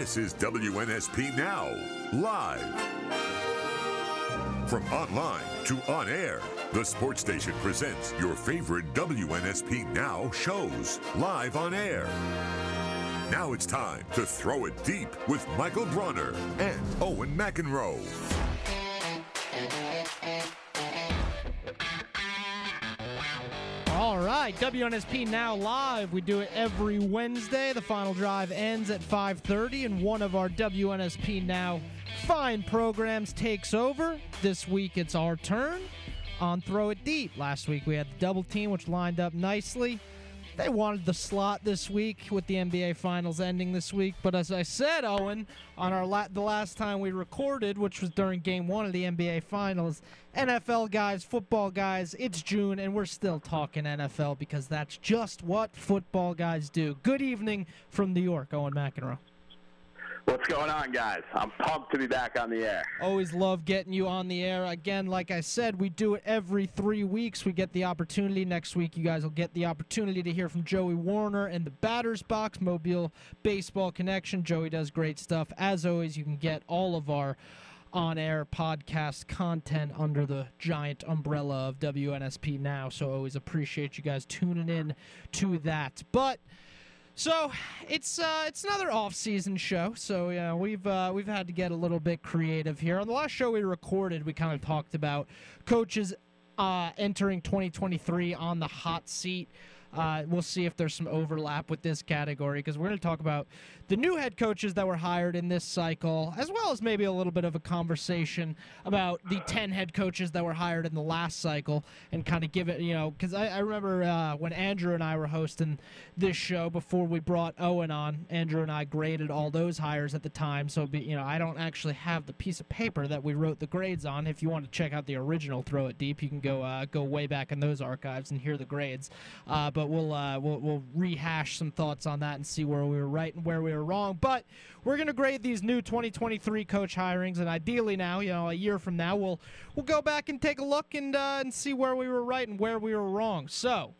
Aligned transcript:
This 0.00 0.16
is 0.16 0.32
WNSP 0.32 1.36
Now, 1.36 1.68
live. 2.14 2.64
From 4.66 4.82
online 4.84 5.44
to 5.66 5.76
on 5.92 6.08
air, 6.08 6.40
the 6.72 6.82
sports 6.82 7.20
station 7.20 7.52
presents 7.60 8.14
your 8.18 8.34
favorite 8.34 8.94
WNSP 8.94 9.86
Now 9.92 10.30
shows 10.30 11.00
live 11.16 11.54
on 11.54 11.74
air. 11.74 12.06
Now 13.30 13.52
it's 13.52 13.66
time 13.66 14.02
to 14.14 14.24
throw 14.24 14.64
it 14.64 14.84
deep 14.84 15.10
with 15.28 15.46
Michael 15.58 15.84
Bronner 15.84 16.32
and 16.58 16.80
Owen 17.02 17.36
McEnroe. 17.36 18.49
All 24.20 24.26
right, 24.26 24.54
WNSP 24.56 25.26
now 25.26 25.54
live. 25.54 26.12
We 26.12 26.20
do 26.20 26.40
it 26.40 26.50
every 26.54 26.98
Wednesday. 26.98 27.72
The 27.72 27.80
final 27.80 28.12
drive 28.12 28.52
ends 28.52 28.90
at 28.90 29.00
5:30 29.00 29.86
and 29.86 30.02
one 30.02 30.20
of 30.20 30.36
our 30.36 30.50
WNSP 30.50 31.40
now 31.40 31.80
fine 32.26 32.62
programs 32.62 33.32
takes 33.32 33.72
over. 33.72 34.20
This 34.42 34.68
week 34.68 34.98
it's 34.98 35.14
our 35.14 35.36
turn 35.36 35.80
on 36.38 36.60
Throw 36.60 36.90
It 36.90 37.02
Deep. 37.02 37.32
Last 37.38 37.66
week 37.66 37.86
we 37.86 37.94
had 37.94 38.08
the 38.08 38.18
double 38.18 38.42
team 38.42 38.70
which 38.70 38.88
lined 38.88 39.20
up 39.20 39.32
nicely. 39.32 39.98
They 40.60 40.68
wanted 40.68 41.06
the 41.06 41.14
slot 41.14 41.62
this 41.64 41.88
week 41.88 42.28
with 42.30 42.46
the 42.46 42.56
NBA 42.56 42.94
Finals 42.96 43.40
ending 43.40 43.72
this 43.72 43.94
week, 43.94 44.14
but 44.22 44.34
as 44.34 44.52
I 44.52 44.62
said, 44.62 45.06
Owen, 45.06 45.46
on 45.78 45.94
our 45.94 46.04
la- 46.04 46.28
the 46.30 46.42
last 46.42 46.76
time 46.76 47.00
we 47.00 47.12
recorded, 47.12 47.78
which 47.78 48.02
was 48.02 48.10
during 48.10 48.40
Game 48.40 48.68
One 48.68 48.84
of 48.84 48.92
the 48.92 49.04
NBA 49.04 49.44
Finals, 49.44 50.02
NFL 50.36 50.90
guys, 50.90 51.24
football 51.24 51.70
guys, 51.70 52.14
it's 52.18 52.42
June, 52.42 52.78
and 52.78 52.92
we're 52.94 53.06
still 53.06 53.40
talking 53.40 53.84
NFL 53.84 54.38
because 54.38 54.66
that's 54.66 54.98
just 54.98 55.42
what 55.42 55.74
football 55.74 56.34
guys 56.34 56.68
do. 56.68 56.98
Good 57.02 57.22
evening 57.22 57.66
from 57.88 58.12
New 58.12 58.20
York, 58.20 58.52
Owen 58.52 58.74
McEnroe. 58.74 59.16
What's 60.30 60.46
going 60.46 60.70
on, 60.70 60.92
guys? 60.92 61.22
I'm 61.34 61.50
pumped 61.58 61.90
to 61.90 61.98
be 61.98 62.06
back 62.06 62.38
on 62.40 62.50
the 62.50 62.58
air. 62.58 62.84
Always 63.02 63.32
love 63.32 63.64
getting 63.64 63.92
you 63.92 64.06
on 64.06 64.28
the 64.28 64.44
air. 64.44 64.64
Again, 64.64 65.06
like 65.06 65.32
I 65.32 65.40
said, 65.40 65.80
we 65.80 65.88
do 65.88 66.14
it 66.14 66.22
every 66.24 66.66
three 66.66 67.02
weeks. 67.02 67.44
We 67.44 67.50
get 67.50 67.72
the 67.72 67.82
opportunity. 67.82 68.44
Next 68.44 68.76
week, 68.76 68.96
you 68.96 69.02
guys 69.02 69.24
will 69.24 69.30
get 69.30 69.52
the 69.54 69.66
opportunity 69.66 70.22
to 70.22 70.32
hear 70.32 70.48
from 70.48 70.62
Joey 70.62 70.94
Warner 70.94 71.46
and 71.46 71.64
the 71.64 71.72
Batters 71.72 72.22
Box, 72.22 72.60
Mobile 72.60 73.12
Baseball 73.42 73.90
Connection. 73.90 74.44
Joey 74.44 74.70
does 74.70 74.92
great 74.92 75.18
stuff. 75.18 75.48
As 75.58 75.84
always, 75.84 76.16
you 76.16 76.22
can 76.22 76.36
get 76.36 76.62
all 76.68 76.94
of 76.94 77.10
our 77.10 77.36
on 77.92 78.16
air 78.16 78.44
podcast 78.44 79.26
content 79.26 79.90
under 79.98 80.26
the 80.26 80.46
giant 80.60 81.02
umbrella 81.08 81.68
of 81.68 81.80
WNSP 81.80 82.60
now. 82.60 82.88
So 82.88 83.12
always 83.12 83.34
appreciate 83.34 83.98
you 83.98 84.04
guys 84.04 84.26
tuning 84.26 84.68
in 84.68 84.94
to 85.32 85.58
that. 85.58 86.04
But 86.12 86.38
so 87.14 87.50
it's 87.88 88.18
uh, 88.18 88.44
it's 88.46 88.64
another 88.64 88.90
off-season 88.90 89.56
show. 89.56 89.92
So 89.96 90.30
yeah, 90.30 90.54
we've 90.54 90.86
uh, 90.86 91.12
we've 91.14 91.26
had 91.26 91.46
to 91.46 91.52
get 91.52 91.70
a 91.70 91.74
little 91.76 92.00
bit 92.00 92.22
creative 92.22 92.80
here. 92.80 92.98
On 92.98 93.06
the 93.06 93.12
last 93.12 93.32
show 93.32 93.50
we 93.50 93.62
recorded, 93.62 94.24
we 94.24 94.32
kind 94.32 94.54
of 94.54 94.60
talked 94.60 94.94
about 94.94 95.28
coaches 95.66 96.14
uh, 96.58 96.90
entering 96.98 97.40
2023 97.40 98.34
on 98.34 98.58
the 98.60 98.66
hot 98.66 99.08
seat. 99.08 99.48
Uh, 99.92 100.22
we'll 100.28 100.42
see 100.42 100.66
if 100.66 100.76
there's 100.76 100.94
some 100.94 101.08
overlap 101.08 101.68
with 101.68 101.82
this 101.82 102.00
category 102.00 102.60
because 102.60 102.78
we're 102.78 102.86
going 102.86 102.98
to 102.98 103.02
talk 103.02 103.20
about 103.20 103.48
the 103.90 103.96
new 103.96 104.14
head 104.14 104.36
coaches 104.36 104.74
that 104.74 104.86
were 104.86 104.96
hired 104.96 105.34
in 105.34 105.48
this 105.48 105.64
cycle, 105.64 106.32
as 106.38 106.48
well 106.48 106.70
as 106.70 106.80
maybe 106.80 107.02
a 107.02 107.10
little 107.10 107.32
bit 107.32 107.44
of 107.44 107.56
a 107.56 107.58
conversation 107.58 108.54
about 108.84 109.20
the 109.28 109.40
10 109.40 109.72
head 109.72 109.92
coaches 109.92 110.30
that 110.30 110.44
were 110.44 110.52
hired 110.52 110.86
in 110.86 110.94
the 110.94 111.02
last 111.02 111.40
cycle 111.40 111.84
and 112.12 112.24
kind 112.24 112.44
of 112.44 112.52
give 112.52 112.68
it, 112.68 112.80
you 112.80 112.94
know, 112.94 113.10
because 113.10 113.34
I, 113.34 113.48
I, 113.48 113.58
remember 113.58 114.04
uh, 114.04 114.36
when 114.36 114.52
Andrew 114.52 114.94
and 114.94 115.02
I 115.02 115.16
were 115.16 115.26
hosting 115.26 115.80
this 116.16 116.36
show 116.36 116.70
before 116.70 117.04
we 117.04 117.18
brought 117.18 117.56
Owen 117.58 117.90
on, 117.90 118.26
Andrew 118.30 118.62
and 118.62 118.70
I 118.70 118.84
graded 118.84 119.28
all 119.28 119.50
those 119.50 119.78
hires 119.78 120.14
at 120.14 120.22
the 120.22 120.28
time. 120.28 120.68
So, 120.68 120.86
be, 120.86 121.00
you 121.00 121.16
know, 121.16 121.24
I 121.24 121.38
don't 121.38 121.58
actually 121.58 121.94
have 121.94 122.26
the 122.26 122.32
piece 122.32 122.60
of 122.60 122.68
paper 122.68 123.08
that 123.08 123.24
we 123.24 123.34
wrote 123.34 123.58
the 123.58 123.66
grades 123.66 124.06
on. 124.06 124.28
If 124.28 124.40
you 124.40 124.50
want 124.50 124.66
to 124.66 124.70
check 124.70 124.92
out 124.92 125.06
the 125.06 125.16
original 125.16 125.62
Throw 125.62 125.88
It 125.88 125.98
Deep, 125.98 126.22
you 126.22 126.28
can 126.28 126.38
go 126.38 126.62
uh, 126.62 126.84
go 126.84 127.02
way 127.02 127.26
back 127.26 127.50
in 127.50 127.58
those 127.58 127.80
archives 127.80 128.30
and 128.30 128.40
hear 128.40 128.56
the 128.56 128.64
grades. 128.64 129.10
Uh, 129.48 129.72
but 129.72 129.88
we'll, 129.88 130.12
uh, 130.12 130.38
we'll 130.38 130.60
we'll 130.60 130.84
rehash 130.94 131.58
some 131.58 131.72
thoughts 131.72 132.06
on 132.06 132.20
that 132.20 132.36
and 132.36 132.46
see 132.46 132.64
where 132.64 132.84
we 132.84 132.96
were 132.96 133.08
right 133.08 133.34
and 133.34 133.44
where 133.44 133.60
we 133.60 133.72
were 133.72 133.79
wrong. 133.84 134.18
But 134.20 134.44
we're 134.84 134.96
going 134.96 135.06
to 135.06 135.12
grade 135.12 135.42
these 135.42 135.62
new 135.62 135.82
2023 135.82 136.64
coach 136.64 136.96
hirings, 136.96 137.38
and 137.38 137.48
ideally 137.48 137.96
now, 137.96 138.20
you 138.20 138.30
know, 138.30 138.48
a 138.48 138.54
year 138.54 138.78
from 138.78 138.96
now, 138.96 139.16
we'll 139.16 139.40
we'll 139.74 139.84
go 139.84 140.02
back 140.02 140.28
and 140.28 140.40
take 140.40 140.60
a 140.60 140.64
look 140.64 140.94
and 140.94 141.14
uh, 141.16 141.38
and 141.40 141.52
see 141.52 141.74
where 141.74 141.96
we 141.96 142.08
were 142.08 142.24
right 142.24 142.48
and 142.48 142.58
where 142.58 142.78
we 142.78 142.94
were 142.94 143.08
wrong. 143.08 143.48
So 143.48 143.94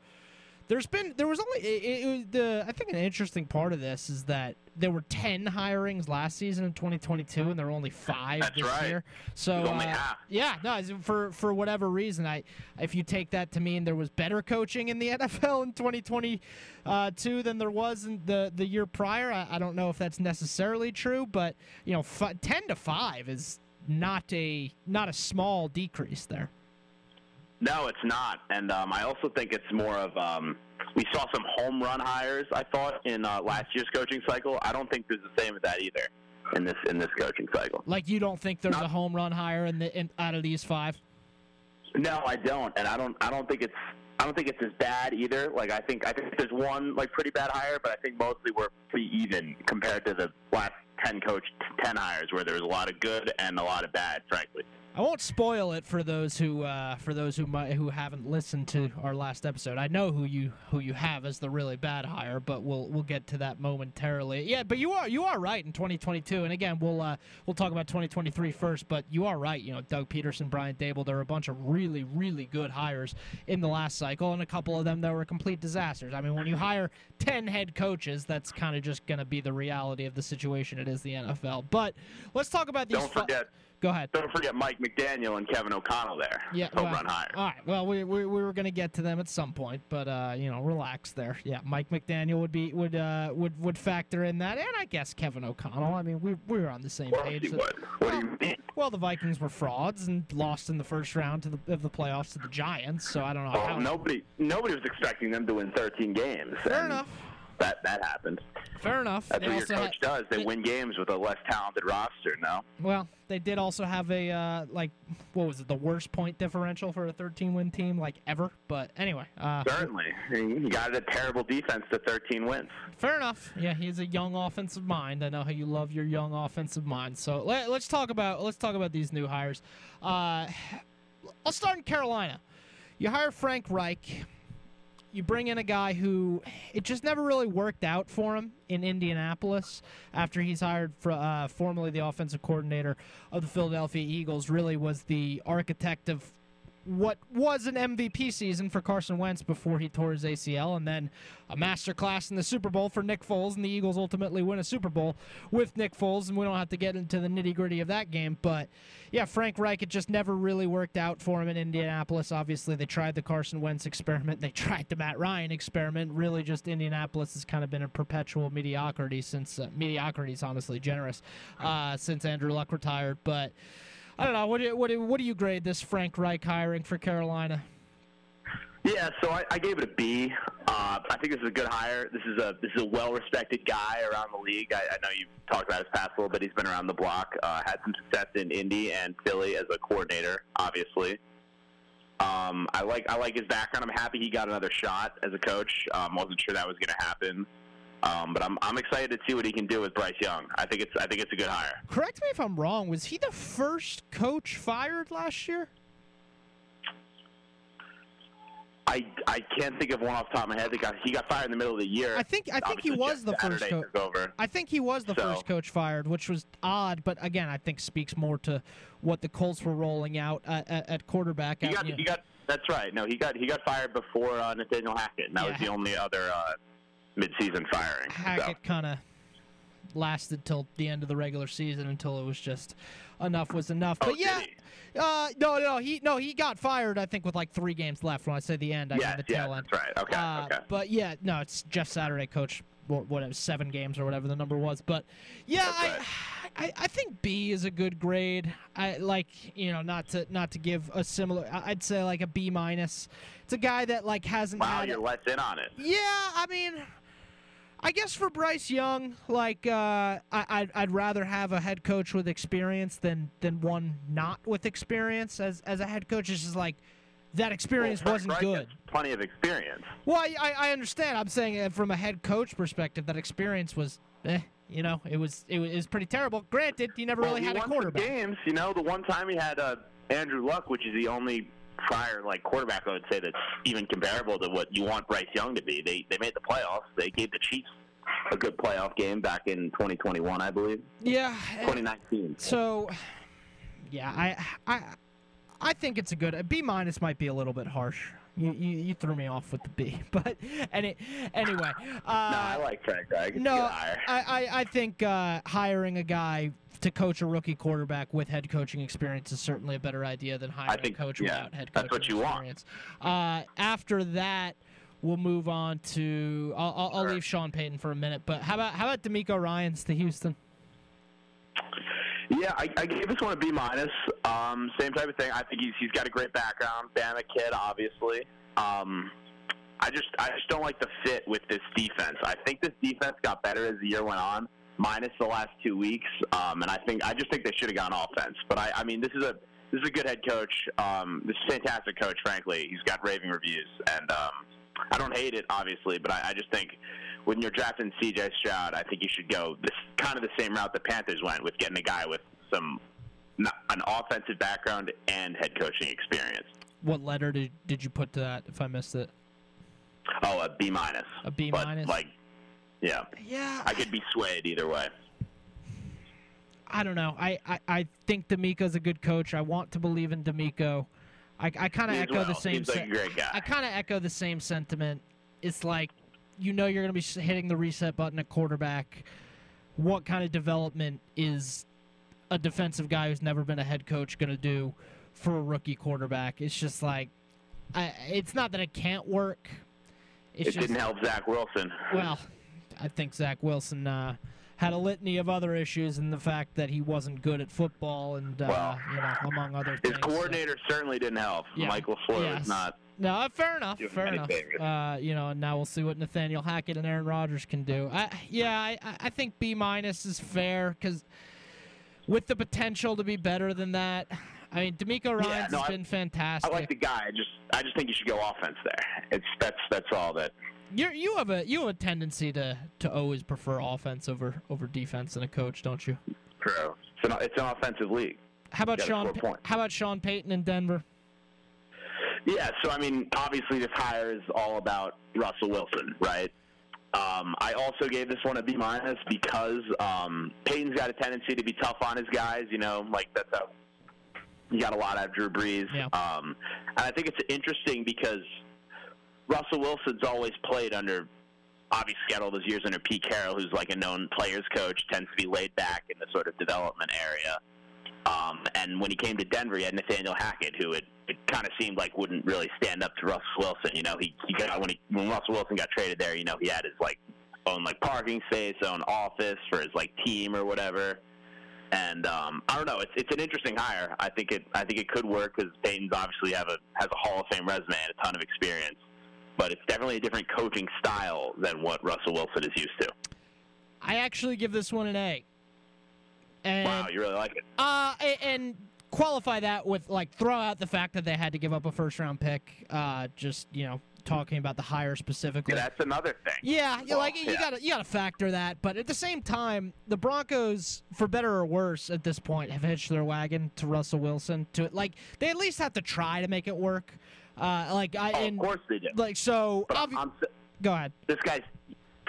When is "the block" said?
186.86-187.34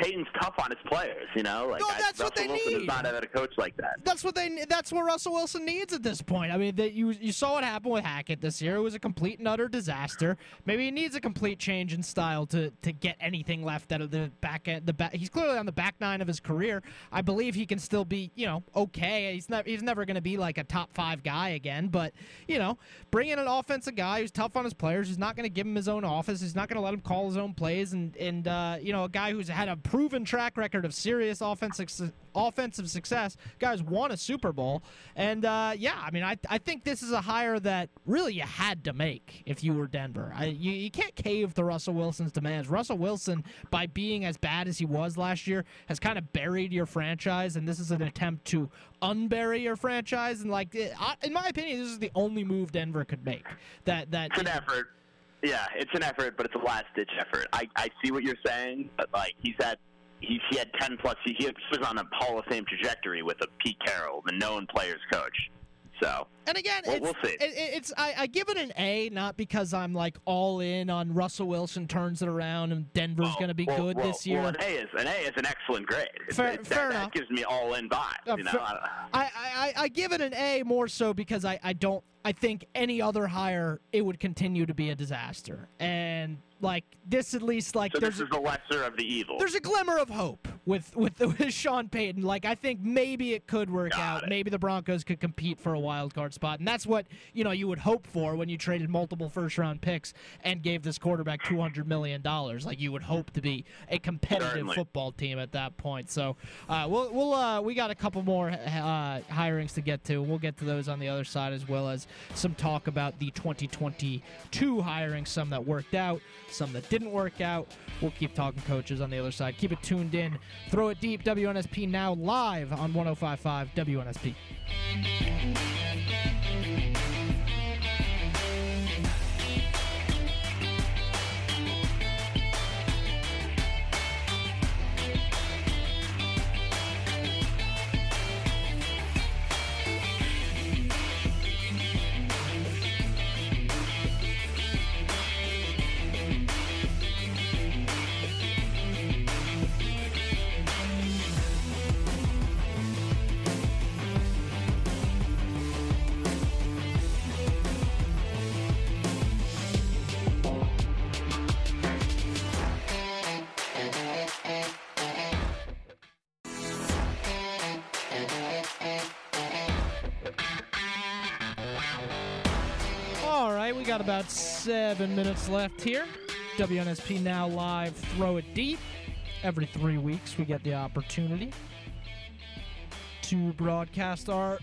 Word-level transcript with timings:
Payton's 0.01 0.27
tough 0.41 0.55
on 0.63 0.71
his 0.71 0.79
players. 0.87 1.27
You 1.35 1.43
know, 1.43 1.67
like 1.69 1.81
No, 1.81 1.87
I, 1.87 1.99
that's 1.99 2.19
Russell 2.19 2.25
what 2.25 2.35
they 2.35 2.47
Wilson 2.47 2.79
need. 2.79 2.87
not 2.87 3.05
have 3.05 3.15
a 3.15 3.27
coach 3.27 3.53
like 3.57 3.75
that. 3.77 3.97
That's 4.03 4.23
what 4.23 4.35
they. 4.35 4.65
That's 4.67 4.91
what 4.91 5.05
Russell 5.05 5.33
Wilson 5.33 5.65
needs 5.65 5.93
at 5.93 6.03
this 6.03 6.21
point. 6.21 6.51
I 6.51 6.57
mean, 6.57 6.75
that 6.75 6.93
you 6.93 7.11
you 7.11 7.31
saw 7.31 7.53
what 7.53 7.63
happened 7.63 7.93
with 7.93 8.03
Hackett 8.03 8.41
this 8.41 8.61
year. 8.61 8.75
It 8.75 8.81
was 8.81 8.95
a 8.95 8.99
complete 8.99 9.39
and 9.39 9.47
utter 9.47 9.67
disaster. 9.67 10.37
Maybe 10.65 10.85
he 10.85 10.91
needs 10.91 11.15
a 11.15 11.21
complete 11.21 11.59
change 11.59 11.93
in 11.93 12.03
style 12.03 12.45
to 12.47 12.71
to 12.81 12.91
get 12.91 13.17
anything 13.19 13.63
left 13.63 13.91
out 13.91 14.01
of 14.01 14.11
the 14.11 14.31
back 14.41 14.67
end. 14.67 14.85
The 14.85 14.93
back. 14.93 15.13
He's 15.13 15.29
clearly 15.29 15.57
on 15.57 15.65
the 15.65 15.71
back 15.71 15.95
nine 15.99 16.21
of 16.21 16.27
his 16.27 16.39
career. 16.39 16.81
I 17.11 17.21
believe 17.21 17.55
he 17.55 17.65
can 17.65 17.79
still 17.79 18.05
be, 18.05 18.31
you 18.35 18.45
know, 18.45 18.63
okay. 18.75 19.33
He's 19.33 19.49
not. 19.49 19.67
He's 19.67 19.83
never 19.83 20.05
going 20.05 20.15
to 20.15 20.21
be 20.21 20.37
like 20.37 20.57
a 20.57 20.63
top 20.63 20.93
five 20.93 21.23
guy 21.23 21.49
again. 21.49 21.87
But 21.87 22.13
you 22.47 22.57
know, 22.59 22.77
bring 23.11 23.29
in 23.29 23.39
an 23.39 23.47
offensive 23.47 23.95
guy 23.95 24.21
who's 24.21 24.31
tough 24.31 24.55
on 24.57 24.63
his 24.63 24.73
players. 24.73 25.07
Who's 25.07 25.17
not 25.17 25.35
going 25.35 25.43
to 25.45 25.49
give 25.49 25.67
him 25.67 25.75
his 25.75 25.87
own 25.87 26.03
office. 26.03 26.41
Who's 26.41 26.55
not 26.55 26.67
going 26.67 26.77
to 26.77 26.81
let 26.81 26.93
him 26.93 27.01
call 27.01 27.27
his 27.27 27.37
own 27.37 27.53
plays. 27.53 27.93
And 27.93 28.15
and 28.17 28.47
uh, 28.47 28.77
you 28.81 28.93
know, 28.93 29.03
a 29.03 29.09
guy 29.09 29.31
who's 29.31 29.47
had 29.47 29.67
a 29.69 29.75
proven 29.91 30.23
track 30.23 30.55
record 30.55 30.85
of 30.85 30.93
serious 30.93 31.41
offensive 31.41 32.13
offensive 32.33 32.89
success. 32.89 33.35
Guys 33.59 33.83
won 33.83 34.09
a 34.11 34.15
Super 34.15 34.53
Bowl, 34.53 34.81
and 35.17 35.43
uh, 35.43 35.73
yeah, 35.77 36.01
I 36.01 36.11
mean, 36.11 36.23
I 36.23 36.37
I 36.49 36.59
think 36.59 36.85
this 36.85 37.03
is 37.03 37.11
a 37.11 37.19
hire 37.19 37.59
that 37.59 37.89
really 38.05 38.33
you 38.35 38.43
had 38.43 38.85
to 38.85 38.93
make 38.93 39.43
if 39.45 39.65
you 39.65 39.73
were 39.73 39.87
Denver. 39.87 40.31
I, 40.33 40.45
you 40.45 40.71
you 40.71 40.89
can't 40.89 41.13
cave 41.15 41.53
to 41.55 41.63
Russell 41.65 41.93
Wilson's 41.93 42.31
demands. 42.31 42.69
Russell 42.69 42.97
Wilson, 42.97 43.43
by 43.69 43.85
being 43.87 44.23
as 44.23 44.37
bad 44.37 44.69
as 44.69 44.77
he 44.77 44.85
was 44.85 45.17
last 45.17 45.45
year, 45.45 45.65
has 45.87 45.99
kind 45.99 46.17
of 46.17 46.31
buried 46.31 46.71
your 46.71 46.85
franchise, 46.85 47.57
and 47.57 47.67
this 47.67 47.79
is 47.79 47.91
an 47.91 48.01
attempt 48.01 48.45
to 48.45 48.69
unbury 49.01 49.61
your 49.61 49.75
franchise. 49.75 50.39
And 50.39 50.49
like, 50.49 50.73
it- 50.73 50.93
I- 50.97 51.15
in 51.23 51.33
my 51.33 51.47
opinion, 51.49 51.79
this 51.81 51.89
is 51.89 51.99
the 51.99 52.11
only 52.15 52.45
move 52.45 52.71
Denver 52.71 53.03
could 53.03 53.25
make. 53.25 53.45
That 53.83 54.09
that 54.11 54.37
an 54.39 54.47
effort. 54.47 54.87
Yeah, 55.43 55.65
it's 55.75 55.91
an 55.95 56.03
effort, 56.03 56.37
but 56.37 56.45
it's 56.45 56.55
a 56.55 56.65
last 56.65 56.85
ditch 56.95 57.09
effort. 57.19 57.47
I, 57.51 57.67
I 57.75 57.89
see 58.03 58.11
what 58.11 58.23
you're 58.23 58.35
saying, 58.45 58.89
but 58.97 59.09
like 59.13 59.33
he's 59.41 59.55
had 59.59 59.77
he's 60.19 60.39
he 60.51 60.57
had 60.57 60.71
ten 60.79 60.97
plus 60.97 61.15
he, 61.25 61.35
he 61.37 61.47
was 61.47 61.87
on 61.87 61.97
a 61.97 62.03
Hall 62.13 62.37
of 62.37 62.45
Fame 62.45 62.65
trajectory 62.67 63.23
with 63.23 63.41
a 63.41 63.47
Pete 63.59 63.77
Carroll, 63.85 64.23
the 64.25 64.33
known 64.33 64.67
players 64.67 65.01
coach. 65.11 65.35
So 66.01 66.27
And 66.47 66.57
again, 66.57 66.81
Well, 66.85 66.95
it's, 66.95 67.03
we'll 67.03 67.13
see. 67.23 67.35
It, 67.35 67.41
it- 67.43 67.73
it's 67.75 67.93
I, 67.97 68.13
I 68.19 68.27
give 68.27 68.49
it 68.49 68.57
an 68.57 68.71
A, 68.77 69.09
not 69.11 69.37
because 69.37 69.73
I'm 69.73 69.93
like 69.93 70.17
all 70.25 70.59
in 70.59 70.89
on 70.89 71.13
Russell 71.13 71.47
Wilson 71.47 71.87
turns 71.87 72.21
it 72.21 72.27
around 72.27 72.71
and 72.71 72.91
Denver's 72.93 73.25
well, 73.27 73.35
going 73.35 73.47
to 73.49 73.53
be 73.53 73.65
well, 73.65 73.77
good 73.77 73.97
this 73.97 74.25
year. 74.25 74.39
Well, 74.39 74.49
an 74.49 74.55
A 74.61 74.65
is 74.81 74.89
an 74.97 75.07
A 75.07 75.11
is 75.11 75.31
an 75.37 75.45
excellent 75.45 75.85
grade. 75.85 76.09
It's- 76.15 76.35
Fair- 76.35 76.47
it's- 76.53 76.67
fair 76.67 76.89
that, 76.89 76.91
enough. 76.95 77.13
that 77.13 77.19
gives 77.19 77.29
me 77.29 77.43
all 77.43 77.75
in 77.75 77.87
vibes. 77.89 78.27
Uh, 78.27 78.35
you 78.37 78.43
know, 78.43 78.51
fair- 78.51 78.61
I- 78.61 78.89
I, 79.13 79.29
I, 79.35 79.73
I 79.83 79.87
give 79.89 80.11
it 80.11 80.21
an 80.21 80.33
A 80.33 80.63
more 80.63 80.87
so 80.87 81.13
because 81.13 81.45
I, 81.45 81.59
I 81.63 81.73
don't 81.73 82.03
I 82.23 82.31
think 82.33 82.65
any 82.75 83.01
other 83.01 83.25
hire 83.27 83.79
it 83.91 84.05
would 84.05 84.19
continue 84.19 84.65
to 84.67 84.73
be 84.75 84.91
a 84.91 84.95
disaster. 84.95 85.67
And 85.79 86.37
like 86.61 86.83
this 87.07 87.33
at 87.33 87.41
least 87.41 87.75
like 87.75 87.93
so 87.93 87.99
there's 87.99 88.17
this 88.17 88.23
is 88.25 88.29
the 88.29 88.39
lesser 88.39 88.83
of 88.83 88.95
the 88.95 89.03
evil. 89.03 89.37
there's 89.39 89.55
a 89.55 89.59
glimmer 89.59 89.97
of 89.97 90.09
hope 90.09 90.47
with 90.65 90.95
with, 90.95 91.19
with 91.39 91.53
Sean 91.53 91.89
Payton. 91.89 92.23
Like 92.23 92.45
I 92.45 92.55
think 92.55 92.79
maybe 92.81 93.33
it 93.33 93.47
could 93.47 93.69
work 93.69 93.91
Got 93.91 93.99
out. 93.99 94.23
it. 94.23 94.29
Maybe 94.29 94.49
the 94.49 94.59
Broncos 94.59 95.03
could 95.03 95.19
compete 95.19 95.59
for 95.59 95.73
a 95.73 95.79
wild 95.79 96.13
card 96.13 96.33
spot, 96.33 96.59
and 96.59 96.67
that's 96.67 96.85
what 96.85 97.07
you 97.33 97.43
know 97.43 97.51
you 97.51 97.67
would 97.67 97.79
hope 97.79 98.07
for 98.07 98.35
when 98.35 98.49
you 98.49 98.57
traded 98.57 98.89
multiple 98.89 99.29
first 99.29 99.57
round 99.57 99.81
picks 99.81 100.13
and 100.43 100.61
gave 100.61 100.83
this 100.83 100.97
quarterback 100.97 101.43
two 101.43 101.59
hundred 101.59 101.87
million 101.87 102.21
dollars. 102.21 102.65
Like 102.65 102.79
you 102.79 102.91
would 102.91 103.03
hope 103.03 103.31
to 103.31 103.41
be 103.41 103.65
a 103.89 103.99
competitive 103.99 104.49
Certainly. 104.49 104.75
football 104.75 105.11
team 105.11 105.39
at 105.39 105.51
that 105.53 105.77
point. 105.77 106.09
So 106.09 106.35
uh, 106.69 106.87
we'll 106.89 107.11
we'll 107.11 107.33
uh, 107.33 107.61
we 107.61 107.73
got 107.73 107.91
a 107.91 107.95
couple 107.95 108.21
more 108.23 108.49
uh, 108.49 109.19
hirings 109.31 109.73
to 109.75 109.81
get 109.81 110.03
to. 110.05 110.21
We'll 110.21 110.37
get 110.39 110.57
to 110.57 110.65
those 110.65 110.87
on 110.87 110.99
the 110.99 111.07
other 111.09 111.23
side 111.23 111.53
as 111.53 111.67
well 111.67 111.89
as 111.89 112.07
some 112.35 112.53
talk 112.55 112.87
about 112.87 113.17
the 113.19 113.31
2022 113.31 114.81
hiring. 114.81 115.25
Some 115.25 115.49
that 115.51 115.65
worked 115.65 115.95
out, 115.95 116.21
some 116.49 116.73
that 116.73 116.89
didn't 116.89 117.11
work 117.11 117.41
out. 117.41 117.67
We'll 118.01 118.11
keep 118.11 118.33
talking 118.33 118.61
coaches 118.63 119.01
on 119.01 119.09
the 119.09 119.19
other 119.19 119.31
side. 119.31 119.57
Keep 119.57 119.71
it 119.73 119.81
tuned 119.83 120.15
in. 120.15 120.37
Throw 120.69 120.89
it 120.89 120.99
deep. 120.99 121.23
WNSP 121.23 121.89
now 121.89 122.13
live 122.13 122.73
on 122.73 122.93
105.5 122.93 123.69
WNSP. 123.75 124.35
Got 173.91 173.99
about 173.99 174.31
seven 174.31 175.13
minutes 175.13 175.49
left 175.49 175.81
here. 175.81 176.05
WNSP 176.55 177.21
now 177.21 177.45
live. 177.45 177.93
Throw 178.15 178.37
it 178.37 178.45
deep. 178.53 178.79
Every 179.43 179.65
three 179.65 179.97
weeks, 179.97 180.37
we 180.37 180.45
get 180.45 180.63
the 180.63 180.73
opportunity 180.73 181.51
to 183.23 183.51
broadcast 183.51 184.29
our 184.29 184.59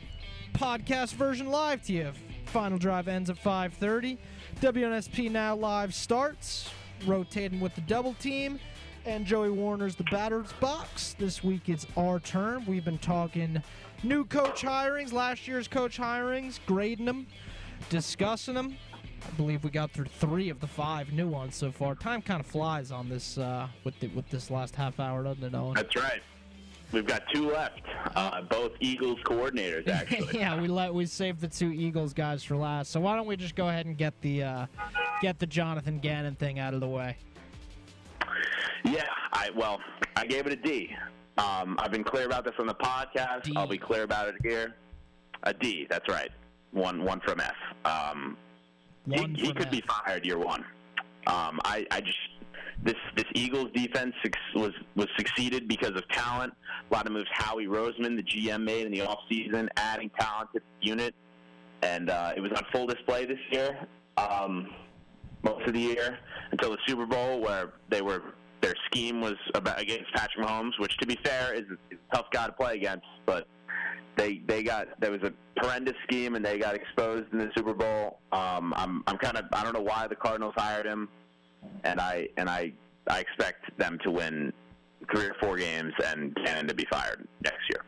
podcast 0.55 1.13
version 1.13 1.49
live 1.49 1.83
to 1.83 1.93
you. 1.93 2.13
Final 2.47 2.79
drive 2.79 3.07
ends 3.07 3.29
at 3.29 3.37
5:30. 3.37 4.17
WNSP 4.63 5.29
now 5.31 5.55
live 5.55 5.95
starts, 5.95 6.71
rotating 7.05 7.61
with 7.61 7.75
the 7.75 7.83
double 7.83 8.15
team, 8.15 8.59
and 9.05 9.27
Joey 9.27 9.51
Warner's 9.51 9.95
the 9.95 10.05
batter's 10.05 10.55
box. 10.55 11.15
This 11.19 11.45
week 11.45 11.69
it's 11.69 11.87
our 11.99 12.19
turn. 12.19 12.65
We've 12.65 12.83
been 12.83 12.97
talking 12.97 13.63
new 14.03 14.25
coach 14.25 14.63
hirings, 14.63 15.13
last 15.13 15.47
year's 15.47 15.69
coach 15.69 15.99
hirings, 15.99 16.61
grading 16.65 17.05
them, 17.05 17.27
discussing 17.91 18.55
them. 18.55 18.79
I 19.27 19.31
believe 19.37 19.65
we 19.65 19.71
got 19.71 19.91
through 19.91 20.07
three 20.07 20.49
of 20.49 20.61
the 20.61 20.67
five 20.67 21.13
new 21.13 21.29
ones 21.29 21.57
so 21.57 21.71
far. 21.71 21.95
Time 21.95 22.23
kind 22.23 22.41
of 22.41 22.47
flies 22.47 22.91
on 22.91 23.09
this 23.09 23.39
uh, 23.39 23.69
with 23.85 23.99
the, 24.01 24.09
with 24.09 24.29
this 24.31 24.51
last 24.51 24.75
half 24.77 25.01
hour, 25.01 25.23
doesn't 25.25 25.43
it, 25.43 25.55
Owen? 25.55 25.75
That's 25.75 25.97
right. 25.97 26.23
We've 26.91 27.07
got 27.07 27.23
two 27.35 27.51
left, 27.51 27.83
uh, 28.17 28.41
both 28.43 28.73
Eagles 28.81 29.19
coordinators 29.25 29.87
actually. 29.93 30.39
yeah, 30.39 30.59
we 30.59 30.69
let 30.69 30.95
we 30.95 31.05
saved 31.05 31.41
the 31.41 31.49
two 31.49 31.71
Eagles 31.71 32.15
guys 32.15 32.43
for 32.43 32.57
last. 32.57 32.91
So 32.91 33.01
why 33.01 33.15
don't 33.15 33.27
we 33.27 33.37
just 33.37 33.55
go 33.55 33.69
ahead 33.69 33.85
and 33.85 33.97
get 33.97 34.19
the 34.23 34.43
uh, 34.43 34.67
get 35.21 35.39
the 35.39 35.47
Jonathan 35.47 35.99
Gannon 35.99 36.35
thing 36.35 36.59
out 36.59 36.73
of 36.73 36.81
the 36.81 36.89
way? 36.89 37.19
Yeah, 38.85 39.05
I 39.35 39.51
well, 39.55 39.81
I 40.17 40.25
gave 40.25 40.47
it 40.47 40.53
a 40.53 40.57
D. 40.57 40.95
Um, 41.37 41.77
I've 41.79 41.91
been 41.93 42.05
clear 42.05 42.25
about 42.25 42.45
this 42.45 42.55
on 42.59 42.67
the 42.67 42.75
podcast. 42.75 43.55
I'll 43.55 43.67
be 43.67 43.77
clear 43.79 44.03
about 44.05 44.29
it 44.29 44.37
here. 44.43 44.75
A 45.43 45.53
D. 45.53 45.87
That's 45.91 46.09
right. 46.09 46.31
one 46.71 47.05
one 47.05 47.21
from 47.21 47.39
F. 47.41 47.55
Um, 47.85 48.39
One 49.09 49.35
he, 49.35 49.47
he 49.47 49.53
could 49.53 49.71
be 49.71 49.83
fired 49.83 50.25
year 50.25 50.39
one. 50.39 50.65
Um, 51.27 51.61
I, 51.65 51.87
I 51.91 52.01
just 52.01 52.19
this 52.83 52.95
this 53.17 53.25
Eagles 53.35 53.69
defense 53.75 54.15
was 54.55 54.73
was 54.95 55.09
succeeded 55.17 55.69
because 55.69 55.91
of 55.91 56.07
talent. 56.09 56.53
A 56.91 56.95
lot 56.95 57.07
of 57.07 57.13
moves 57.13 57.29
Howie 57.33 57.67
Roseman, 57.67 58.17
the 58.17 58.23
GM, 58.23 58.63
made 58.63 58.87
in 58.87 58.93
the 58.93 59.01
offseason, 59.01 59.69
adding 59.77 60.11
talent 60.19 60.51
to 60.55 60.61
the 60.61 60.87
unit, 60.87 61.15
and 61.83 62.11
uh, 62.11 62.33
it 62.37 62.41
was 62.41 62.53
on 62.53 62.65
full 62.73 62.87
display 62.87 63.25
this 63.25 63.39
year. 63.51 63.79
Um, 64.17 64.71
most 65.43 65.67
of 65.67 65.73
the 65.73 65.81
year 65.81 66.19
until 66.51 66.73
the 66.73 66.79
Super 66.87 67.07
Bowl, 67.07 67.41
where 67.41 67.73
they 67.89 68.03
were 68.03 68.23
their 68.61 68.75
scheme 68.87 69.21
was 69.21 69.37
about 69.55 69.81
against 69.81 70.13
Patrick 70.15 70.45
Mahomes, 70.45 70.79
which, 70.79 70.97
to 70.99 71.07
be 71.07 71.17
fair, 71.23 71.55
is 71.55 71.65
a, 71.71 71.95
is 71.95 72.01
a 72.11 72.17
tough 72.17 72.27
guy 72.33 72.47
to 72.47 72.53
play 72.53 72.75
against, 72.75 73.07
but 73.25 73.47
they 74.17 74.43
they 74.47 74.63
got 74.63 74.89
there 75.01 75.11
was 75.11 75.23
a 75.23 75.33
horrendous 75.61 75.95
scheme 76.05 76.35
and 76.35 76.45
they 76.45 76.59
got 76.59 76.75
exposed 76.75 77.33
in 77.33 77.39
the 77.39 77.51
Super 77.57 77.75
Bowl. 77.75 78.21
Um, 78.33 78.73
I'm 78.77 79.03
I'm 79.07 79.19
kind 79.19 79.37
of 79.37 79.45
I 79.53 79.63
don't 79.63 79.73
know 79.73 79.83
why 79.83 80.07
the 80.07 80.17
Cardinals 80.17 80.55
hired 80.57 80.87
him, 80.87 81.09
and 81.85 82.01
I 82.01 82.29
and 82.37 82.49
I 82.49 82.73
I 83.09 83.21
expect 83.21 83.77
them 83.79 83.99
to 84.05 84.11
win 84.11 84.53
three 85.15 85.27
or 85.27 85.35
four 85.41 85.57
games 85.57 85.93
and 86.05 86.35
Gannon 86.45 86.69
to 86.69 86.75
be 86.75 86.87
fired 86.91 87.27
next 87.43 87.63
year. 87.71 87.85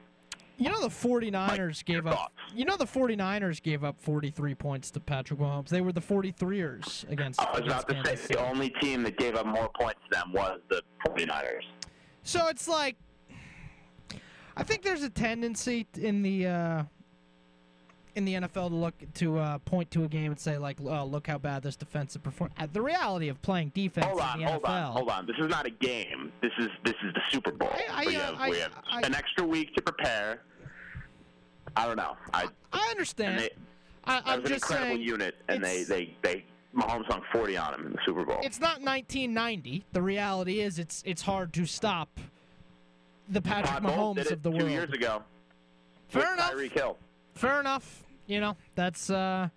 You 0.56 0.68
know 0.68 0.80
the 0.82 0.88
49ers 0.88 1.82
gave 1.86 2.06
up. 2.06 2.14
thoughts? 2.14 2.34
You 2.54 2.66
know 2.66 2.76
the 2.76 2.84
49ers 2.84 3.62
gave 3.62 3.82
up 3.82 3.98
43 3.98 4.54
points 4.54 4.90
to 4.90 5.00
Patrick 5.00 5.40
Mahomes. 5.40 5.68
They 5.68 5.80
were 5.80 5.92
the 5.92 6.02
43ers 6.02 7.10
against. 7.10 7.40
I 7.40 7.50
was 7.50 7.60
against 7.60 7.84
about 7.84 7.88
to 7.88 7.94
say 7.94 8.02
Kansas 8.02 8.20
City. 8.26 8.34
the 8.34 8.46
only 8.46 8.70
team 8.82 9.02
that 9.04 9.16
gave 9.16 9.36
up 9.36 9.46
more 9.46 9.70
points 9.80 10.00
to 10.10 10.18
them 10.18 10.32
was 10.34 10.60
the 10.68 10.82
49ers. 11.06 11.62
So 12.24 12.48
it's 12.48 12.68
like, 12.68 12.96
I 14.54 14.62
think 14.62 14.82
there's 14.82 15.02
a 15.02 15.08
tendency 15.08 15.86
in 15.98 16.20
the 16.20 16.46
uh, 16.46 16.82
in 18.14 18.24
the 18.24 18.34
NFL 18.34 18.68
to 18.70 18.74
look 18.74 18.94
to 19.14 19.38
uh, 19.38 19.58
point 19.58 19.90
to 19.92 20.04
a 20.04 20.08
game 20.08 20.30
and 20.32 20.38
say 20.40 20.58
like, 20.58 20.78
oh, 20.80 21.04
look 21.04 21.26
how 21.26 21.38
bad 21.38 21.62
this 21.62 21.76
defensive 21.76 22.22
perform. 22.22 22.50
Uh, 22.58 22.66
the 22.72 22.82
reality 22.82 23.28
of 23.28 23.40
playing 23.42 23.70
defense 23.74 24.06
Hold 24.06 24.20
on, 24.20 24.40
in 24.40 24.44
the 24.46 24.50
hold 24.52 24.62
NFL. 24.62 24.68
on, 24.86 24.92
hold 24.92 25.08
on. 25.10 25.26
This 25.26 25.36
is 25.38 25.48
not 25.48 25.66
a 25.66 25.70
game. 25.70 26.32
This 26.42 26.52
is 26.58 26.68
this 26.84 26.94
is 27.04 27.12
the 27.14 27.20
Super 27.30 27.52
Bowl. 27.52 27.70
I- 27.72 28.02
I, 28.02 28.06
we 28.06 28.16
uh, 28.16 28.20
have, 28.20 28.34
I- 28.38 28.50
we 28.50 28.58
have 28.58 28.72
an 29.04 29.14
extra 29.14 29.44
week 29.46 29.74
to 29.74 29.82
prepare. 29.82 30.42
I 31.76 31.86
don't 31.86 31.96
know. 31.96 32.16
I 32.34 32.46
I 32.72 32.88
understand. 32.90 33.38
they, 33.40 33.50
I, 34.04 34.34
an 34.34 34.40
just 34.42 34.54
incredible 34.54 34.86
saying. 34.96 35.02
unit, 35.02 35.34
and 35.48 35.62
they 35.62 35.84
they 35.84 36.14
they 36.22 36.44
Mahomes 36.74 37.04
hung 37.06 37.22
40 37.32 37.56
on 37.56 37.74
him 37.74 37.86
in 37.86 37.92
the 37.92 37.98
Super 38.06 38.24
Bowl. 38.24 38.38
It's 38.42 38.60
not 38.60 38.80
1990. 38.80 39.84
The 39.92 40.02
reality 40.02 40.60
is, 40.60 40.78
it's 40.78 41.02
it's 41.06 41.22
hard 41.22 41.52
to 41.54 41.66
stop 41.66 42.08
the 43.28 43.40
Patrick 43.40 43.70
Todd 43.70 43.82
Mahomes 43.84 44.30
of 44.32 44.42
the 44.42 44.50
two 44.50 44.56
world. 44.58 44.70
years 44.70 44.90
ago. 44.92 45.22
Fair 46.08 46.34
enough. 46.34 46.52
Tyreek 46.52 46.72
Hill. 46.72 46.96
Fair 47.34 47.60
enough. 47.60 48.04
You 48.26 48.40
know, 48.40 48.56
that's 48.74 49.10
uh, 49.10 49.48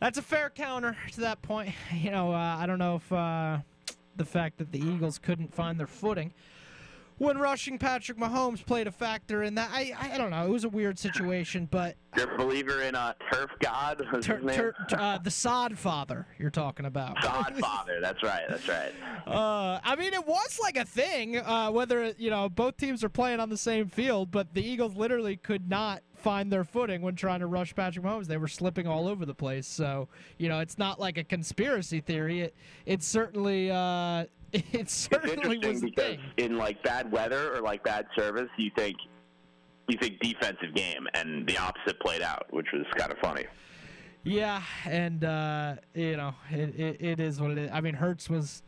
that's 0.00 0.18
a 0.18 0.22
fair 0.22 0.50
counter 0.50 0.96
to 1.12 1.20
that 1.22 1.42
point. 1.42 1.74
You 1.94 2.10
know, 2.10 2.32
uh, 2.32 2.56
I 2.58 2.66
don't 2.66 2.78
know 2.78 2.96
if 2.96 3.12
uh, 3.12 3.58
the 4.16 4.24
fact 4.24 4.58
that 4.58 4.72
the 4.72 4.78
Eagles 4.78 5.18
couldn't 5.18 5.54
find 5.54 5.78
their 5.78 5.86
footing 5.86 6.32
when 7.18 7.36
rushing 7.36 7.78
Patrick 7.78 8.16
Mahomes 8.16 8.64
played 8.64 8.86
a 8.86 8.92
factor 8.92 9.42
in 9.42 9.56
that. 9.56 9.70
I 9.72 9.92
I 9.98 10.18
don't 10.18 10.30
know. 10.30 10.46
It 10.46 10.50
was 10.50 10.64
a 10.64 10.68
weird 10.68 10.98
situation, 10.98 11.66
but 11.70 11.96
You're 12.16 12.32
a 12.32 12.36
believer 12.38 12.82
in 12.82 12.94
uh, 12.94 13.14
Turf 13.32 13.50
God? 13.60 14.06
Was 14.12 14.24
tur- 14.24 14.40
tur- 14.88 15.00
uh, 15.00 15.18
the 15.18 15.30
Sod 15.30 15.76
Father 15.78 16.26
you're 16.38 16.50
talking 16.50 16.86
about. 16.86 17.20
Godfather. 17.20 17.98
That's 18.02 18.22
right. 18.22 18.44
That's 18.48 18.68
right. 18.68 18.92
Uh, 19.26 19.80
I 19.82 19.96
mean, 19.96 20.14
it 20.14 20.26
was 20.26 20.58
like 20.62 20.76
a 20.76 20.84
thing. 20.84 21.38
Uh, 21.38 21.70
whether 21.70 22.14
you 22.18 22.30
know 22.30 22.48
both 22.48 22.76
teams 22.76 23.02
are 23.02 23.08
playing 23.08 23.40
on 23.40 23.48
the 23.48 23.58
same 23.58 23.88
field, 23.88 24.30
but 24.30 24.54
the 24.54 24.62
Eagles 24.64 24.94
literally 24.94 25.36
could 25.36 25.68
not 25.68 26.02
find 26.18 26.52
their 26.52 26.64
footing 26.64 27.00
when 27.02 27.14
trying 27.14 27.40
to 27.40 27.46
rush 27.46 27.74
Patrick 27.74 28.04
Mahomes. 28.04 28.26
They 28.26 28.36
were 28.36 28.48
slipping 28.48 28.86
all 28.86 29.08
over 29.08 29.24
the 29.24 29.34
place. 29.34 29.66
So 29.66 30.08
you 30.38 30.48
know, 30.48 30.60
it's 30.60 30.78
not 30.78 30.98
like 31.00 31.18
a 31.18 31.24
conspiracy 31.24 32.00
theory. 32.00 32.40
It 32.42 32.54
it 32.86 33.02
certainly 33.02 33.70
uh, 33.70 34.24
it 34.52 34.64
It's 34.72 34.94
certainly 34.94 35.58
was 35.58 35.82
interesting 35.82 35.88
a 35.88 35.90
because 35.90 36.04
thing. 36.16 36.20
in 36.36 36.56
like 36.56 36.82
bad 36.82 37.10
weather 37.12 37.54
or 37.54 37.60
like 37.60 37.84
bad 37.84 38.06
service, 38.16 38.48
you 38.58 38.70
think 38.76 38.96
you 39.88 39.96
think 39.98 40.18
defensive 40.20 40.74
game, 40.74 41.06
and 41.14 41.46
the 41.46 41.56
opposite 41.56 41.98
played 42.00 42.20
out, 42.22 42.46
which 42.50 42.66
was 42.74 42.84
kind 42.96 43.10
of 43.10 43.18
funny. 43.18 43.46
Yeah, 44.24 44.62
and 44.84 45.24
uh, 45.24 45.76
you 45.94 46.16
know, 46.16 46.34
it, 46.50 46.78
it, 46.78 46.96
it 47.00 47.20
is 47.20 47.40
what 47.40 47.52
it 47.52 47.58
is. 47.58 47.70
I 47.72 47.80
mean, 47.80 47.94
Hurts 47.94 48.28
was 48.28 48.62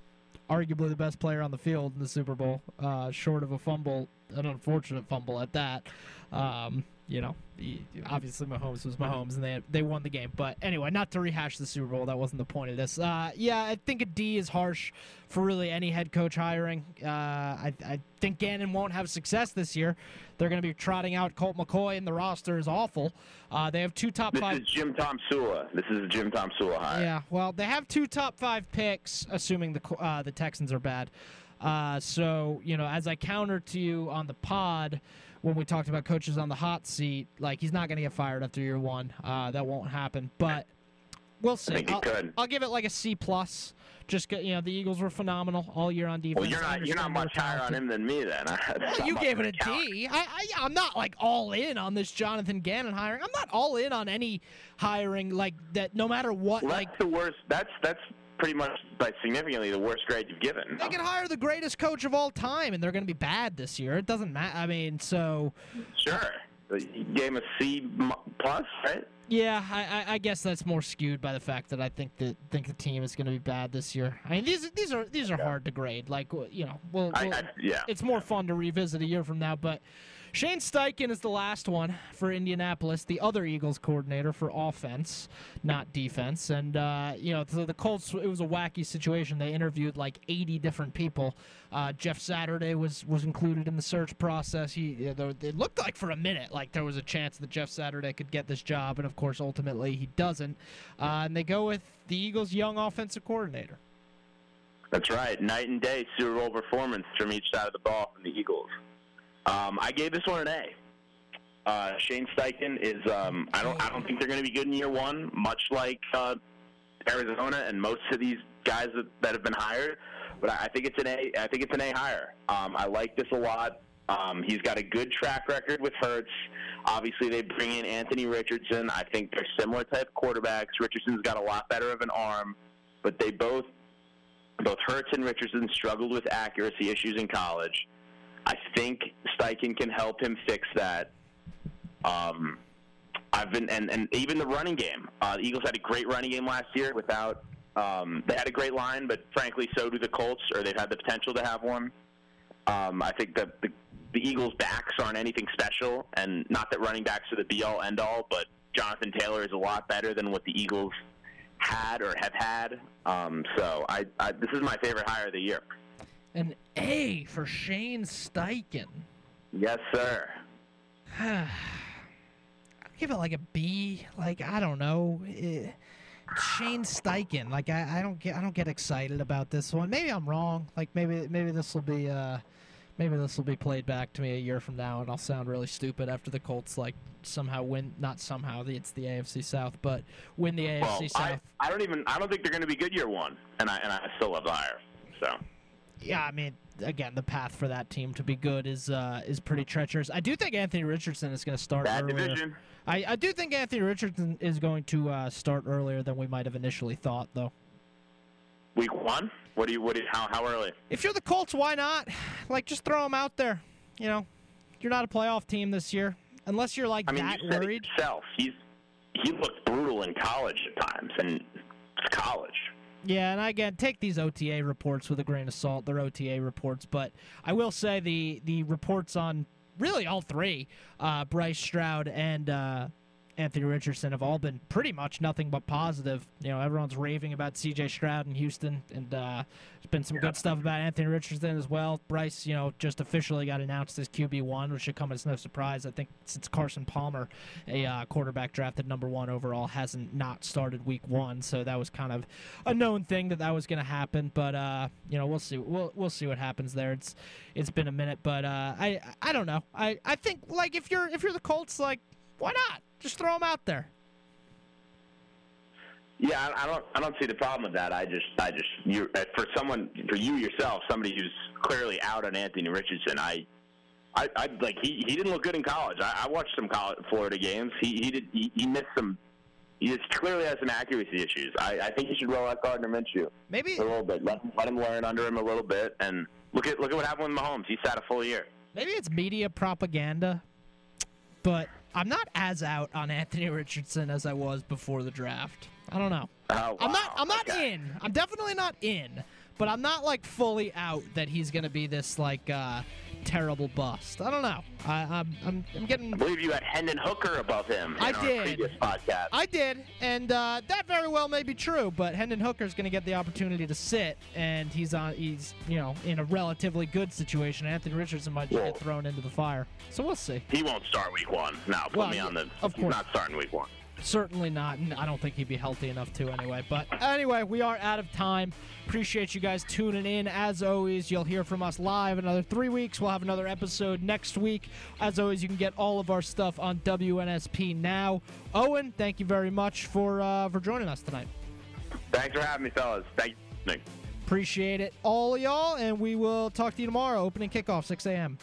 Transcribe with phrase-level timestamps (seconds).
[0.48, 3.58] arguably the best player on the field in the Super Bowl, uh, short of a
[3.58, 5.86] fumble, an unfortunate fumble at that.
[6.32, 10.30] Um, you know, he- obviously Mahomes was Mahomes, and they they won the game.
[10.36, 12.06] But anyway, not to rehash the Super Bowl.
[12.06, 13.00] That wasn't the point of this.
[13.00, 14.92] Uh, yeah, I think a D is harsh
[15.28, 16.84] for really any head coach hiring.
[17.04, 19.96] Uh, I, I think Gannon won't have success this year.
[20.38, 23.12] They're going to be trotting out Colt McCoy, and the roster is awful.
[23.50, 24.58] Uh, they have two top This five.
[24.62, 25.66] is Jim Tom Sula.
[25.74, 27.02] This is Jim Tomsula hire.
[27.02, 31.10] Yeah, well, they have two top five picks, assuming the uh, the Texans are bad.
[31.60, 35.00] Uh, so you know, as I countered to you on the pod
[35.42, 38.12] when we talked about coaches on the hot seat, like he's not going to get
[38.12, 39.12] fired after year one.
[39.22, 40.66] Uh, that won't happen, but
[41.42, 41.72] we'll see.
[41.72, 42.32] I think I'll, could.
[42.36, 43.74] I'll give it like a C plus.
[44.06, 46.40] Just get you know, the Eagles were phenomenal all year on defense.
[46.40, 48.44] Well, you're not you're not understand they were much higher on him than me then.
[48.98, 49.86] Well, you gave it a count.
[49.86, 50.08] D.
[50.10, 53.22] I, I, I'm not like all in on this Jonathan Gannon hiring.
[53.22, 54.40] I'm not all in on any
[54.78, 55.94] hiring like that.
[55.94, 57.36] No matter what, Well, like that's the worst.
[57.48, 58.00] That's that's
[58.40, 60.78] pretty much by significantly the worst grade you've given.
[60.78, 63.56] They can hire the greatest coach of all time, and they're going to be bad
[63.56, 63.98] this year.
[63.98, 64.56] It doesn't matter.
[64.56, 65.52] I mean, so
[65.96, 66.32] Sure.
[66.72, 67.88] You gave him a C
[68.38, 69.04] plus, right?
[69.30, 72.36] yeah, I, I, I guess that's more skewed by the fact that I think that
[72.50, 74.18] think the team is going to be bad this year.
[74.24, 76.08] I mean, these these are these are hard to grade.
[76.08, 77.82] Like you know, well, I, I, yeah.
[77.86, 79.54] it's more fun to revisit a year from now.
[79.56, 79.80] But
[80.32, 85.28] Shane Steichen is the last one for Indianapolis, the other Eagles coordinator for offense,
[85.64, 86.50] not defense.
[86.50, 89.38] And uh, you know, the Colts, it was a wacky situation.
[89.38, 91.34] They interviewed like 80 different people.
[91.72, 94.72] Uh, Jeff Saturday was was included in the search process.
[94.72, 97.50] He, you know, it looked like for a minute like there was a chance that
[97.50, 100.56] Jeff Saturday could get this job, and of course, ultimately he doesn't.
[100.98, 103.78] Uh, and they go with the Eagles' young offensive coordinator.
[104.90, 105.40] That's right.
[105.40, 108.68] Night and day Super Bowl performance from each side of the ball from the Eagles.
[109.46, 110.64] Um, I gave this one an A.
[111.66, 113.10] Uh, Shane Steichen is.
[113.10, 113.80] Um, I don't.
[113.82, 115.30] I don't think they're going to be good in year one.
[115.34, 116.34] Much like uh,
[117.08, 119.98] Arizona and most of these guys that, that have been hired.
[120.40, 121.30] But I think it's an A.
[121.38, 122.34] I think it's an A higher.
[122.48, 123.80] Um, I like this a lot.
[124.08, 126.30] Um, he's got a good track record with Hurts.
[126.86, 128.90] Obviously, they bring in Anthony Richardson.
[128.90, 130.80] I think they're similar type quarterbacks.
[130.80, 132.56] Richardson's got a lot better of an arm,
[133.02, 133.66] but they both
[134.64, 137.86] both Hurts and Richardson struggled with accuracy issues in college.
[138.80, 139.00] Think
[139.38, 141.10] Steichen can help him fix that.
[142.02, 142.56] Um,
[143.30, 145.06] I've been and, and even the running game.
[145.20, 147.44] Uh, the Eagles had a great running game last year without.
[147.76, 150.88] Um, they had a great line, but frankly, so do the Colts, or they've had
[150.88, 151.92] the potential to have one.
[152.66, 153.68] Um, I think that the,
[154.14, 158.26] the Eagles' backs aren't anything special, and not that running backs are the be-all, end-all,
[158.30, 160.92] but Jonathan Taylor is a lot better than what the Eagles
[161.58, 162.80] had or have had.
[163.04, 165.60] Um, so I, I this is my favorite hire of the year.
[166.34, 168.86] An A for Shane Steichen.
[169.52, 170.28] Yes, sir.
[171.20, 171.46] I'll
[172.98, 174.06] give it like a B.
[174.16, 175.20] Like I don't know.
[175.26, 175.70] Eh,
[176.58, 177.50] Shane Steichen.
[177.50, 179.90] Like I, I don't get I don't get excited about this one.
[179.90, 180.68] Maybe I'm wrong.
[180.76, 182.38] Like maybe maybe this will be uh
[182.98, 185.48] maybe this will be played back to me a year from now and I'll sound
[185.48, 190.04] really stupid after the Colts like somehow win not somehow it's the AFC South, but
[190.36, 191.20] win the AFC well, South.
[191.20, 193.68] I, I don't even I don't think they're going to be good year one, and
[193.68, 194.80] I and I still love the hire.
[195.20, 195.36] So
[196.02, 199.40] yeah, I mean, again, the path for that team to be good is uh, is
[199.40, 200.10] pretty treacherous.
[200.12, 202.16] I do think Anthony Richardson is going to start bad earlier.
[202.16, 202.56] division.
[202.86, 206.46] I, I do think Anthony Richardson is going to uh, start earlier than we might
[206.46, 207.52] have initially thought, though.
[208.74, 209.30] Week one?
[209.54, 209.80] What do you?
[209.82, 210.72] What do you, how how early?
[210.88, 212.08] If you're the Colts, why not?
[212.48, 213.60] Like, just throw him out there.
[213.98, 214.26] You know,
[214.80, 217.86] you're not a playoff team this year, unless you're like I mean, that you worried.
[217.98, 218.22] it.
[218.36, 218.52] He's
[219.14, 221.44] he looked brutal in college at times, and
[221.98, 222.54] it's college.
[223.04, 225.86] Yeah, and again, take these OTA reports with a grain of salt.
[225.86, 227.12] They're OTA reports, but
[227.44, 229.46] I will say the the reports on
[229.78, 232.88] really all three, uh, Bryce Stroud and uh,
[233.40, 236.26] Anthony Richardson, have all been pretty much nothing but positive.
[236.40, 237.88] You know, everyone's raving about C.J.
[237.88, 239.44] Stroud in Houston, and uh,
[239.80, 242.00] there's been some good stuff about Anthony Richardson as well.
[242.06, 245.36] Bryce, you know, just officially got announced as QB one, which should come as no
[245.36, 245.86] surprise.
[245.86, 247.28] I think since Carson Palmer,
[247.66, 251.88] a uh, quarterback drafted number one overall, hasn't not started week one, so that was
[251.88, 252.26] kind of
[252.66, 254.30] a known thing that that was going to happen.
[254.34, 255.56] But uh, you know, we'll see.
[255.56, 256.92] We'll we'll see what happens there.
[256.92, 257.14] It's
[257.54, 259.62] it's been a minute, but uh, I I don't know.
[259.74, 262.00] I I think like if you're if you're the Colts, like
[262.38, 263.88] why not just throw them out there?
[266.18, 267.94] Yeah, I, don't I don't see the problem with that.
[267.94, 271.32] I just I just you uh, for someone for you yourself, somebody who's
[271.62, 273.18] clearly out on Anthony Richardson.
[273.18, 273.46] I
[274.14, 275.96] I, I like he he didn't look good in college.
[276.00, 277.72] I, I watched some college Florida games.
[277.80, 279.16] He he did he, he missed some.
[279.78, 281.54] He just clearly has some accuracy issues.
[281.58, 284.22] I, I think he should roll out Gardner Minshew Maybe a little bit.
[284.22, 286.96] Let him, let him learn under him a little bit, and look at look at
[286.96, 287.64] what happened with Mahomes.
[287.66, 288.46] He sat a full year.
[288.74, 290.42] maybe it's media propaganda,
[291.42, 295.68] but I'm not as out on Anthony Richardson as I was before the draft.
[295.90, 296.28] I don't know.
[296.50, 297.12] Oh, I'm not.
[297.16, 297.72] I'm not Okay.
[297.72, 297.96] in.
[298.00, 299.24] I'm definitely not in.
[299.58, 302.82] But I'm not like fully out that he's gonna be this like uh,
[303.24, 304.20] terrible bust.
[304.20, 304.60] I don't know.
[304.86, 305.64] I, I'm, I'm.
[305.76, 306.12] I'm getting.
[306.14, 308.42] I believe you had Hendon Hooker above him I did.
[308.42, 309.26] previous podcast.
[309.32, 311.92] I did, and uh, that very well may be true.
[311.96, 315.14] But Hendon Hooker's going to get the opportunity to sit, and he's on.
[315.14, 317.66] He's you know in a relatively good situation.
[317.66, 319.66] Anthony Richardson might Well- get thrown into the fire.
[319.90, 320.42] So we'll see.
[320.50, 321.56] he won't start week one.
[321.66, 322.48] No, put Well, me on the.
[322.62, 322.94] of he's course.
[322.94, 323.68] not starting week one.
[324.02, 324.78] Certainly not.
[324.78, 326.64] and I don't think he'd be healthy enough to anyway.
[326.68, 328.52] But anyway, we are out of time.
[328.86, 330.26] Appreciate you guys tuning in.
[330.26, 333.00] As always, you'll hear from us live another three weeks.
[333.00, 334.68] We'll have another episode next week.
[335.00, 338.22] As always, you can get all of our stuff on WNSP now.
[338.54, 341.28] Owen, thank you very much for uh, for joining us tonight.
[342.12, 343.04] Thanks for having me, fellas.
[343.16, 343.36] Thank
[343.66, 343.74] you.
[344.26, 347.20] Appreciate it, all of y'all, and we will talk to you tomorrow.
[347.20, 348.38] Opening kickoff, 6 a.m.